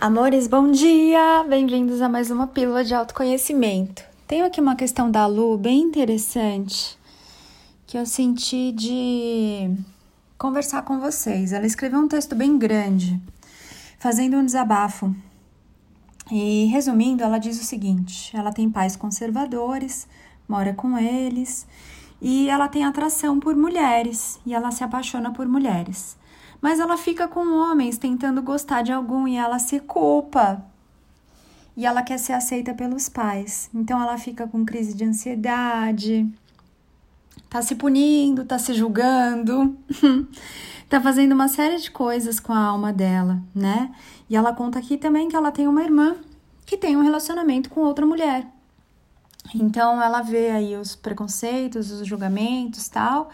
[0.00, 1.44] Amores, bom dia!
[1.48, 4.04] Bem-vindos a mais uma pílula de autoconhecimento.
[4.28, 6.96] Tenho aqui uma questão da Lu bem interessante
[7.84, 9.76] que eu senti de
[10.38, 11.52] conversar com vocês.
[11.52, 13.20] Ela escreveu um texto bem grande,
[13.98, 15.12] fazendo um desabafo.
[16.30, 20.06] E resumindo, ela diz o seguinte: ela tem pais conservadores,
[20.48, 21.66] mora com eles
[22.22, 26.16] e ela tem atração por mulheres e ela se apaixona por mulheres.
[26.60, 30.64] Mas ela fica com homens tentando gostar de algum e ela se culpa.
[31.76, 33.70] E ela quer ser aceita pelos pais.
[33.72, 36.28] Então ela fica com crise de ansiedade,
[37.48, 39.76] tá se punindo, tá se julgando,
[40.88, 43.94] tá fazendo uma série de coisas com a alma dela, né?
[44.28, 46.16] E ela conta aqui também que ela tem uma irmã
[46.66, 48.46] que tem um relacionamento com outra mulher.
[49.54, 53.30] Então ela vê aí os preconceitos, os julgamentos, tal.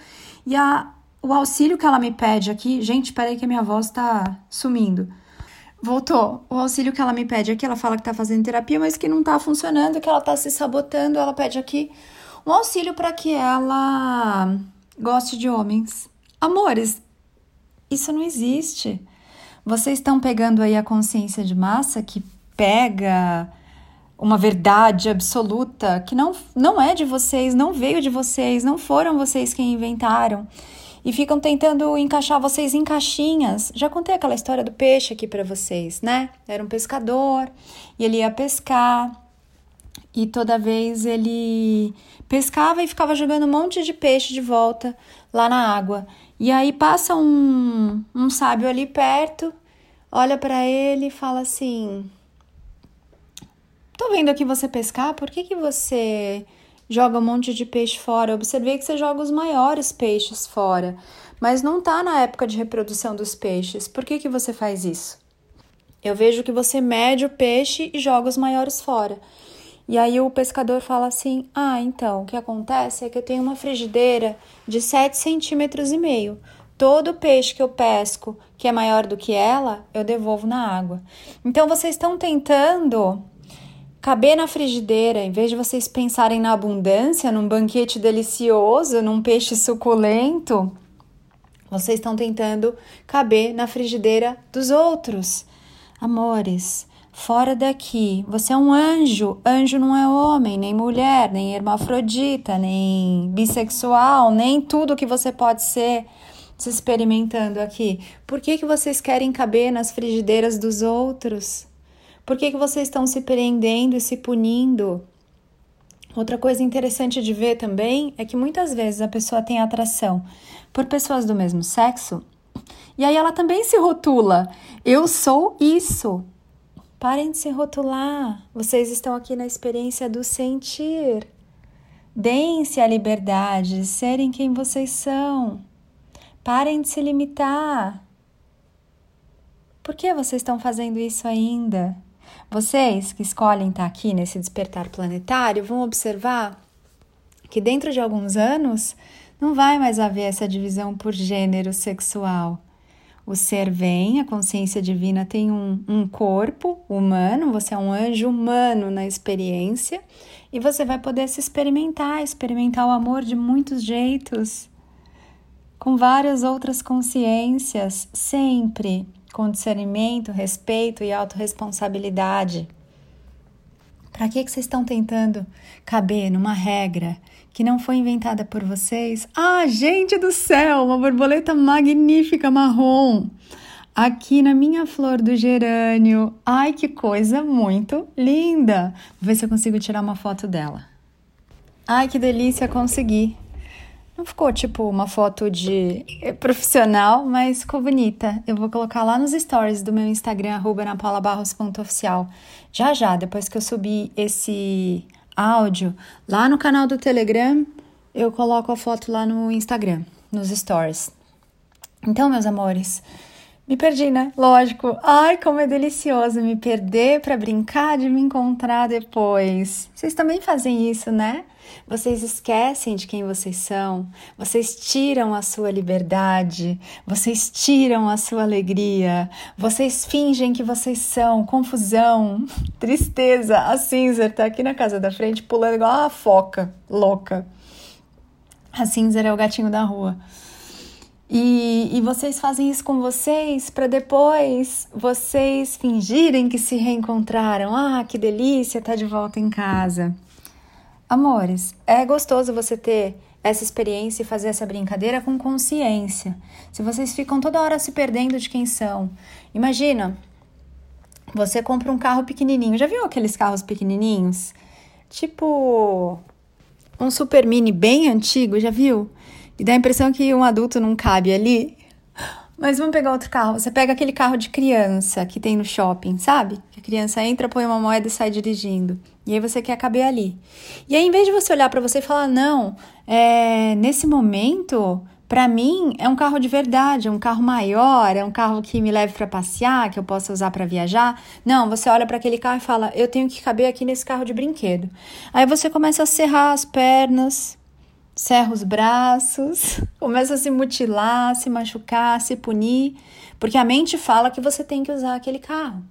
[0.46, 0.92] E a
[1.24, 5.09] o auxílio que ela me pede aqui, gente, peraí que a minha voz tá sumindo.
[5.83, 6.45] Voltou.
[6.50, 9.09] O auxílio que ela me pede aqui, ela fala que tá fazendo terapia, mas que
[9.09, 11.19] não tá funcionando, que ela tá se sabotando.
[11.19, 11.91] Ela pede aqui
[12.44, 14.55] um auxílio para que ela
[15.00, 16.11] goste de homens.
[16.39, 17.00] Amores,
[17.91, 19.00] isso não existe.
[19.64, 22.22] Vocês estão pegando aí a consciência de massa que
[22.55, 23.50] pega
[24.19, 29.16] uma verdade absoluta que não, não é de vocês, não veio de vocês, não foram
[29.16, 30.47] vocês quem inventaram
[31.05, 33.70] e ficam tentando encaixar vocês em caixinhas.
[33.74, 36.30] Já contei aquela história do peixe aqui para vocês, né?
[36.48, 37.50] Era um pescador
[37.98, 39.12] e ele ia pescar
[40.14, 41.92] e toda vez ele
[42.28, 44.97] pescava e ficava jogando um monte de peixe de volta
[45.32, 46.06] lá na água.
[46.41, 49.52] E aí passa um, um sábio ali perto,
[50.10, 52.10] olha para ele e fala assim:
[53.97, 56.47] Tô vendo aqui você pescar, por que, que você
[56.88, 58.34] joga um monte de peixe fora.
[58.34, 60.96] observei que você joga os maiores peixes fora,
[61.41, 63.88] mas não está na época de reprodução dos peixes.
[63.88, 65.18] Por que, que você faz isso?
[66.02, 69.18] Eu vejo que você mede o peixe e joga os maiores fora.
[69.88, 73.42] E aí o pescador fala assim: Ah, então, o que acontece é que eu tenho
[73.42, 76.41] uma frigideira de 7 centímetros e meio.
[76.76, 81.03] Todo peixe que eu pesco que é maior do que ela, eu devolvo na água.
[81.44, 83.22] Então vocês estão tentando
[84.04, 89.56] caber na frigideira, em vez de vocês pensarem na abundância, num banquete delicioso, num peixe
[89.56, 90.70] suculento,
[91.70, 92.75] vocês estão tentando
[93.06, 95.47] caber na frigideira dos outros.
[95.98, 99.38] Amores, fora daqui, você é um anjo.
[99.42, 105.62] Anjo não é homem, nem mulher, nem hermafrodita, nem bissexual, nem tudo que você pode
[105.62, 106.04] ser
[106.59, 108.00] se experimentando aqui.
[108.26, 111.72] Por que, que vocês querem caber nas frigideiras dos outros?
[112.24, 115.04] Por que, que vocês estão se prendendo e se punindo?
[116.16, 120.24] Outra coisa interessante de ver também é que muitas vezes a pessoa tem atração
[120.72, 122.22] por pessoas do mesmo sexo
[122.96, 124.48] e aí ela também se rotula.
[124.84, 126.24] Eu sou isso.
[126.98, 128.46] Parem de se rotular.
[128.54, 131.26] Vocês estão aqui na experiência do sentir.
[132.14, 135.60] Deem-se a liberdade de serem quem vocês são.
[136.44, 138.06] Parem de se limitar.
[139.82, 141.96] Por que vocês estão fazendo isso ainda?
[142.50, 146.61] Vocês que escolhem estar aqui nesse despertar planetário vão observar
[147.50, 148.97] que dentro de alguns anos
[149.41, 152.61] não vai mais haver essa divisão por gênero sexual.
[153.27, 158.28] O ser vem, a consciência divina tem um, um corpo humano, você é um anjo
[158.28, 160.01] humano na experiência
[160.53, 164.69] e você vai poder se experimentar, experimentar o amor de muitos jeitos,
[165.78, 172.69] com várias outras consciências, sempre com discernimento, respeito e autorresponsabilidade.
[174.12, 175.45] Para que, que vocês estão tentando
[175.84, 177.17] caber numa regra
[177.53, 179.28] que não foi inventada por vocês?
[179.34, 183.28] Ah, gente do céu, uma borboleta magnífica marrom
[183.93, 186.33] aqui na minha flor do gerânio.
[186.47, 188.95] Ai, que coisa muito linda!
[189.21, 190.87] Vou ver se eu consigo tirar uma foto dela.
[191.89, 193.37] Ai, que delícia, consegui.
[194.16, 196.04] Não ficou tipo uma foto de
[196.38, 198.41] profissional, mas ficou bonita.
[198.47, 202.28] Eu vou colocar lá nos stories do meu Instagram, anapaulabarros.oficial.
[202.72, 205.04] Já já, depois que eu subir esse
[205.36, 205.92] áudio
[206.28, 207.66] lá no canal do Telegram,
[208.15, 211.10] eu coloco a foto lá no Instagram, nos stories.
[212.06, 213.03] Então, meus amores,
[213.66, 214.31] me perdi, né?
[214.37, 214.97] Lógico.
[215.03, 219.89] Ai, como é delicioso me perder para brincar de me encontrar depois.
[219.95, 221.45] Vocês também fazem isso, né?
[221.89, 224.07] Vocês esquecem de quem vocês são,
[224.37, 231.45] vocês tiram a sua liberdade, vocês tiram a sua alegria, vocês fingem que vocês são
[231.45, 232.45] confusão,
[232.78, 233.59] tristeza.
[233.59, 237.47] A Cinzer tá aqui na casa da frente pulando igual uma foca louca.
[238.71, 240.19] A Cinzer é o gatinho da rua.
[241.36, 247.75] E, e vocês fazem isso com vocês para depois vocês fingirem que se reencontraram.
[247.75, 250.15] Ah, que delícia, tá de volta em casa.
[251.09, 256.37] Amores, é gostoso você ter essa experiência e fazer essa brincadeira com consciência.
[256.71, 259.11] Se vocês ficam toda hora se perdendo de quem são.
[259.52, 260.16] Imagina,
[261.35, 262.78] você compra um carro pequenininho.
[262.78, 264.54] Já viu aqueles carros pequenininhos?
[265.11, 266.16] Tipo
[267.00, 269.11] um super mini bem antigo, já viu?
[269.59, 271.76] E dá a impressão que um adulto não cabe ali.
[272.56, 273.59] Mas vamos pegar outro carro.
[273.59, 276.59] Você pega aquele carro de criança que tem no shopping, sabe?
[276.71, 278.99] Que a criança entra, põe uma moeda e sai dirigindo.
[279.26, 280.37] E aí você quer caber ali.
[280.88, 285.02] E aí, em vez de você olhar para você e falar, não, é, nesse momento,
[285.28, 288.80] para mim, é um carro de verdade, é um carro maior, é um carro que
[288.80, 291.21] me leve para passear, que eu possa usar para viajar.
[291.45, 294.25] Não, você olha para aquele carro e fala, eu tenho que caber aqui nesse carro
[294.25, 294.88] de brinquedo.
[295.33, 297.59] Aí você começa a serrar as pernas,
[298.14, 302.97] serra os braços, começa a se mutilar, se machucar, se punir,
[303.38, 305.83] porque a mente fala que você tem que usar aquele carro.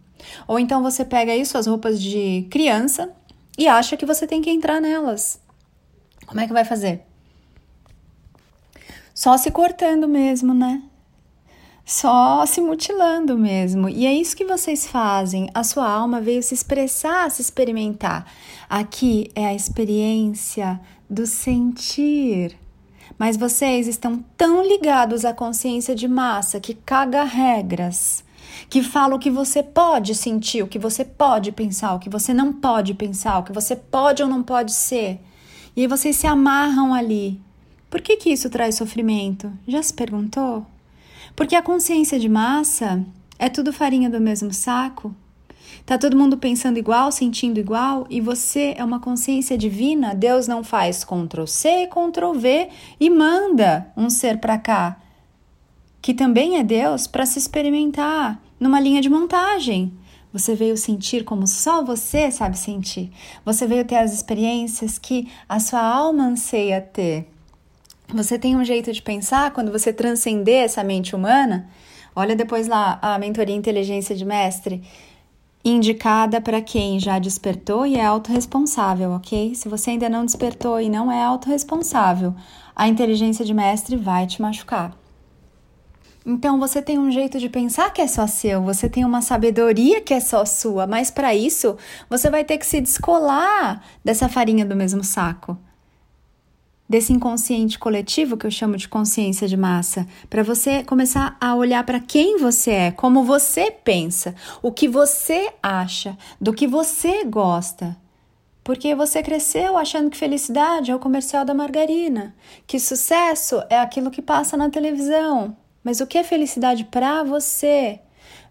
[0.48, 3.12] Ou então você pega aí suas roupas de criança
[3.58, 5.40] e acha que você tem que entrar nelas.
[6.26, 7.06] Como é que vai fazer?
[9.14, 10.82] Só se cortando mesmo, né?
[11.86, 13.90] Só se mutilando mesmo.
[13.90, 15.50] E é isso que vocês fazem.
[15.54, 18.26] A sua alma veio se expressar, se experimentar.
[18.70, 22.58] Aqui é a experiência do sentir.
[23.18, 28.24] Mas vocês estão tão ligados à consciência de massa que caga regras,
[28.70, 32.34] que fala o que você pode sentir, o que você pode pensar, o que você
[32.34, 35.20] não pode pensar, o que você pode ou não pode ser.
[35.76, 37.40] E aí vocês se amarram ali.
[37.90, 39.52] Por que, que isso traz sofrimento?
[39.68, 40.66] Já se perguntou?
[41.36, 43.06] Porque a consciência de massa
[43.38, 45.16] é tudo farinha do mesmo saco?
[45.86, 50.16] Tá todo mundo pensando igual, sentindo igual e você é uma consciência divina.
[50.16, 52.70] Deus não faz Ctrl C, Ctrl V
[53.00, 54.98] e manda um ser para cá,
[56.02, 59.92] que também é Deus, para se experimentar numa linha de montagem.
[60.32, 63.12] Você veio sentir como só você sabe sentir.
[63.46, 67.28] Você veio ter as experiências que a sua alma anseia ter.
[68.08, 71.70] Você tem um jeito de pensar quando você transcender essa mente humana.
[72.16, 74.82] Olha depois lá a mentoria inteligência de mestre
[75.64, 79.56] indicada para quem já despertou e é autorresponsável, ok?
[79.56, 82.36] Se você ainda não despertou e não é autorresponsável,
[82.76, 84.98] a inteligência de mestre vai te machucar.
[86.26, 90.00] Então você tem um jeito de pensar que é só seu, você tem uma sabedoria
[90.00, 91.78] que é só sua, mas para isso
[92.10, 95.58] você vai ter que se descolar dessa farinha do mesmo saco
[96.94, 101.84] desse inconsciente coletivo que eu chamo de consciência de massa, para você começar a olhar
[101.84, 107.98] para quem você é, como você pensa, o que você acha, do que você gosta.
[108.64, 112.36] Porque você cresceu achando que felicidade é o comercial da margarina,
[112.68, 115.58] que sucesso é aquilo que passa na televisão.
[115.84, 118.02] Mas o que é felicidade para você?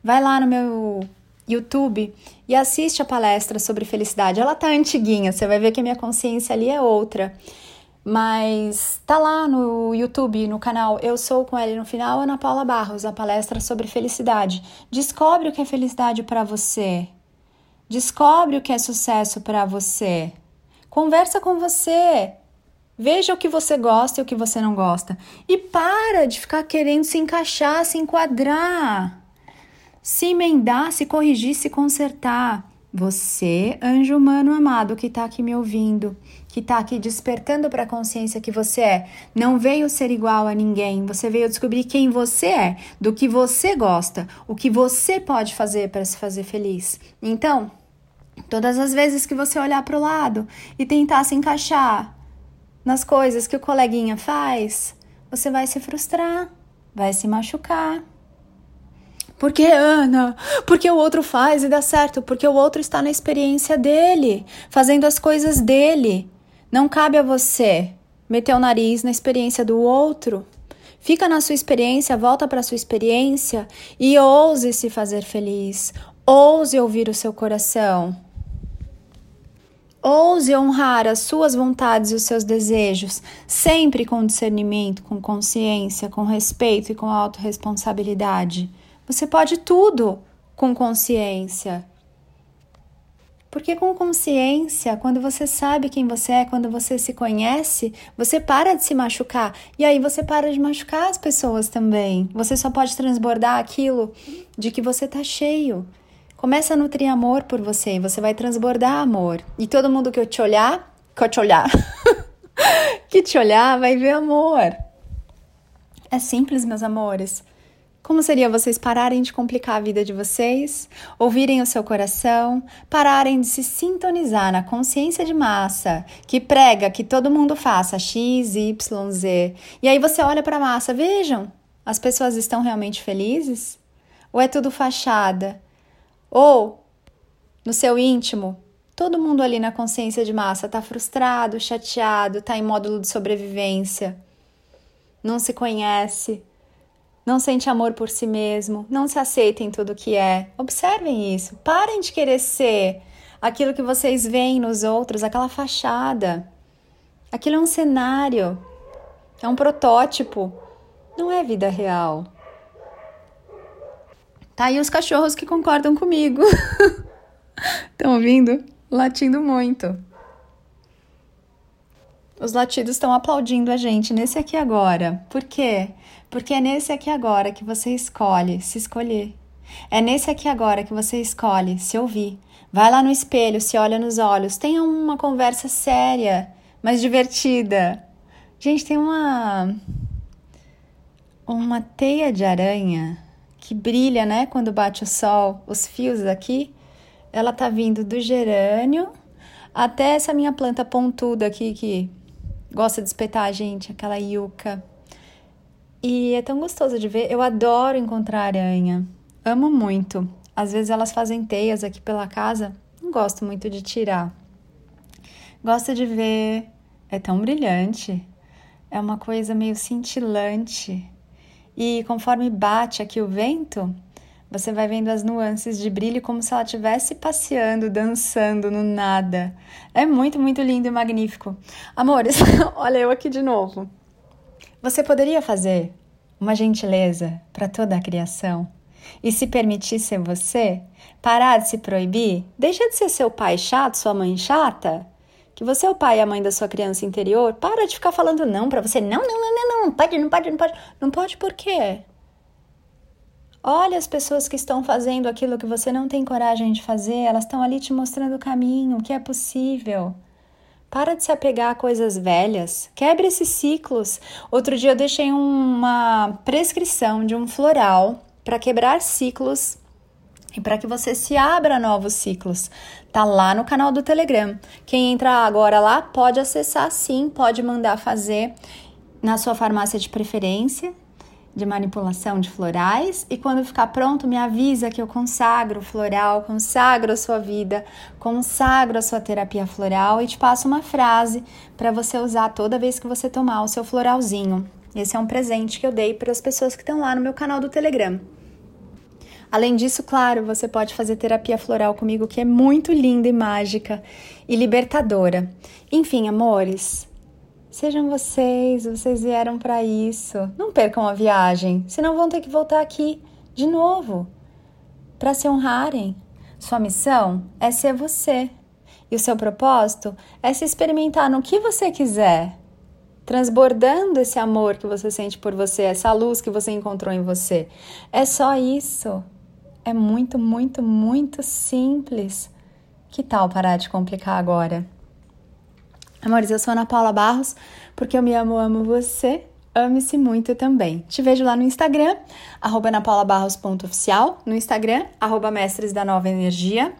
[0.03, 1.09] Vai lá no meu
[1.49, 2.13] YouTube
[2.49, 4.41] e assiste a palestra sobre felicidade.
[4.41, 7.33] Ela tá antiguinha, você vai ver que a minha consciência ali é outra.
[8.05, 12.65] Mas tá lá no YouTube, no canal Eu Sou com Ele no final, Ana Paula
[12.65, 14.63] Barros, a palestra sobre felicidade.
[14.91, 17.09] Descobre o que é felicidade para você.
[17.89, 20.33] Descobre o que é sucesso para você.
[20.91, 22.33] Conversa com você.
[22.99, 25.17] Veja o que você gosta e o que você não gosta.
[25.49, 29.23] E para de ficar querendo se encaixar, se enquadrar,
[30.03, 32.72] se emendar, se corrigir, se consertar.
[32.95, 36.15] Você, anjo humano amado que está aqui me ouvindo,
[36.47, 40.55] que está aqui despertando para a consciência que você é, não veio ser igual a
[40.55, 45.55] ninguém, você veio descobrir quem você é, do que você gosta, o que você pode
[45.55, 47.01] fazer para se fazer feliz.
[47.23, 47.71] Então,
[48.51, 50.47] todas as vezes que você olhar para o lado
[50.79, 52.15] e tentar se encaixar
[52.85, 54.95] nas coisas que o coleguinha faz,
[55.31, 56.51] você vai se frustrar,
[56.95, 58.05] vai se machucar
[59.43, 60.37] por que, Ana?
[60.65, 62.23] Porque o outro faz e dá certo?
[62.23, 66.31] Porque o outro está na experiência dele, fazendo as coisas dele.
[66.71, 67.91] Não cabe a você
[68.29, 70.47] meter o nariz na experiência do outro.
[71.01, 73.67] Fica na sua experiência, volta para a sua experiência
[73.99, 75.93] e ouse se fazer feliz.
[76.25, 78.17] Ouse ouvir o seu coração.
[80.01, 86.23] Ouse honrar as suas vontades e os seus desejos, sempre com discernimento, com consciência, com
[86.23, 88.71] respeito e com autorresponsabilidade.
[89.07, 90.21] Você pode tudo
[90.55, 91.85] com consciência.
[93.53, 98.75] Porque com consciência, quando você sabe quem você é, quando você se conhece, você para
[98.75, 99.55] de se machucar.
[99.79, 102.31] E aí você para de machucar as pessoas também.
[102.33, 104.15] Você só pode transbordar aquilo
[104.57, 105.87] de que você tá cheio.
[106.35, 109.43] Começa a nutrir amor por você, você vai transbordar amor.
[109.59, 111.71] E todo mundo que eu te olhar, que eu te olhar,
[113.11, 114.75] que te olhar, vai ver amor.
[116.11, 117.45] É simples, meus amores.
[118.03, 123.41] Como seria vocês pararem de complicar a vida de vocês, ouvirem o seu coração, pararem
[123.41, 129.11] de se sintonizar na consciência de massa que prega que todo mundo faça X, Y,
[129.13, 129.55] Z.
[129.81, 131.51] E aí você olha para a massa, vejam,
[131.87, 133.79] as pessoas estão realmente felizes?
[134.33, 135.63] Ou é tudo fachada?
[136.29, 136.85] Ou,
[137.65, 138.59] no seu íntimo,
[138.97, 144.19] todo mundo ali na consciência de massa está frustrado, chateado, está em módulo de sobrevivência,
[145.23, 146.43] não se conhece
[147.25, 150.51] não sente amor por si mesmo, não se aceita em tudo que é.
[150.59, 151.57] Observem isso.
[151.65, 153.01] Parem de querer ser
[153.41, 156.49] aquilo que vocês veem nos outros, aquela fachada.
[157.31, 158.59] Aquilo é um cenário,
[159.41, 160.53] é um protótipo,
[161.17, 162.25] não é vida real.
[164.55, 166.43] Tá aí os cachorros que concordam comigo.
[167.91, 168.63] Estão ouvindo?
[168.91, 169.97] Latindo muito.
[172.43, 175.25] Os latidos estão aplaudindo a gente nesse aqui agora.
[175.31, 175.91] Por quê?
[176.29, 179.33] Porque é nesse aqui agora que você escolhe se escolher.
[179.89, 182.37] É nesse aqui agora que você escolhe se ouvir.
[182.73, 188.03] Vai lá no espelho, se olha nos olhos, tenha uma conversa séria, mas divertida.
[188.59, 189.77] Gente, tem uma
[191.47, 193.19] uma teia de aranha
[193.57, 196.75] que brilha, né, quando bate o sol, os fios aqui,
[197.33, 199.11] ela tá vindo do gerânio
[199.73, 202.11] até essa minha planta pontuda aqui que
[202.73, 204.83] gosta de espetar a gente, aquela yuca.
[206.03, 207.31] E é tão gostoso de ver.
[207.31, 209.07] Eu adoro encontrar aranha.
[209.45, 210.29] Amo muito.
[210.55, 212.75] Às vezes elas fazem teias aqui pela casa.
[213.01, 214.35] Não gosto muito de tirar.
[215.63, 216.69] Gosto de ver.
[217.09, 218.27] É tão brilhante.
[218.91, 221.09] É uma coisa meio cintilante.
[221.77, 223.95] E conforme bate aqui o vento,
[224.53, 229.57] você vai vendo as nuances de brilho como se ela estivesse passeando, dançando no nada.
[229.95, 231.57] É muito, muito lindo e magnífico.
[231.97, 232.37] Amores,
[232.77, 233.89] olha eu aqui de novo.
[234.83, 235.95] Você poderia fazer
[236.39, 238.69] uma gentileza para toda a criação
[239.23, 240.83] e se permitir ser você?
[241.23, 242.45] Parar de se proibir?
[242.59, 245.07] Deixa de ser seu pai chato, sua mãe chata?
[245.55, 247.55] Que você é o pai e a mãe da sua criança interior?
[247.55, 249.01] Para de ficar falando não para você.
[249.01, 250.75] Não, não, não, não, não, pode, não pode, não pode.
[251.01, 252.03] Não pode por quê?
[253.65, 257.45] Olha as pessoas que estão fazendo aquilo que você não tem coragem de fazer, elas
[257.45, 260.13] estão ali te mostrando o caminho, o que é possível.
[260.91, 264.21] Para de se apegar a coisas velhas, quebre esses ciclos.
[264.51, 269.79] Outro dia eu deixei uma prescrição de um floral para quebrar ciclos
[270.57, 272.69] e para que você se abra a novos ciclos.
[273.13, 274.59] Tá lá no canal do Telegram.
[274.85, 278.55] Quem entrar agora lá pode acessar sim, pode mandar fazer
[279.23, 280.93] na sua farmácia de preferência
[281.55, 286.43] de manipulação de florais e quando ficar pronto me avisa que eu consagro o floral,
[286.43, 287.85] consagro a sua vida,
[288.19, 291.45] consagro a sua terapia floral e te passo uma frase
[291.77, 294.69] para você usar toda vez que você tomar o seu floralzinho.
[294.95, 297.33] Esse é um presente que eu dei para as pessoas que estão lá no meu
[297.33, 298.21] canal do Telegram.
[299.51, 304.03] Além disso, claro, você pode fazer terapia floral comigo, que é muito linda e mágica
[304.49, 305.51] e libertadora.
[305.91, 307.07] Enfim, amores,
[307.73, 310.37] Sejam vocês, vocês vieram para isso.
[310.59, 313.25] Não percam a viagem, senão vão ter que voltar aqui
[313.55, 314.27] de novo
[315.19, 316.15] para se honrarem.
[316.59, 318.51] Sua missão é ser você
[319.11, 322.59] e o seu propósito é se experimentar no que você quiser,
[323.25, 327.69] transbordando esse amor que você sente por você, essa luz que você encontrou em você.
[328.13, 329.25] É só isso.
[329.83, 332.51] É muito, muito, muito simples.
[333.09, 334.87] Que tal parar de complicar agora?
[336.25, 337.57] Amores, eu sou Ana Paula Barros,
[337.97, 339.45] porque eu me amo, amo você.
[339.75, 341.05] Ame-se muito também.
[341.09, 342.15] Te vejo lá no Instagram,
[342.61, 346.93] arroba anapaulabarros.oficial, no Instagram, arroba mestres da nova energia.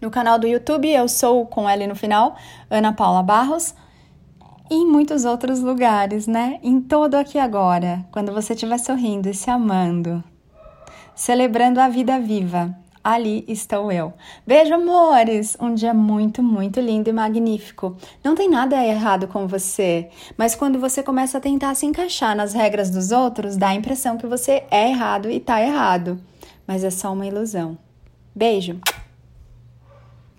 [0.00, 2.34] No canal do YouTube, eu sou, com L no final,
[2.68, 3.72] Ana Paula Barros.
[4.68, 6.58] E em muitos outros lugares, né?
[6.60, 10.24] Em todo aqui agora, quando você estiver sorrindo e se amando,
[11.14, 14.14] celebrando a vida viva, ali estou eu.
[14.46, 15.54] Beijo, amores!
[15.60, 17.94] Um dia muito, muito lindo e magnífico.
[18.24, 20.08] Não tem nada errado com você,
[20.38, 24.16] mas quando você começa a tentar se encaixar nas regras dos outros, dá a impressão
[24.16, 26.18] que você é errado e tá errado.
[26.66, 27.76] Mas é só uma ilusão.
[28.34, 28.80] Beijo!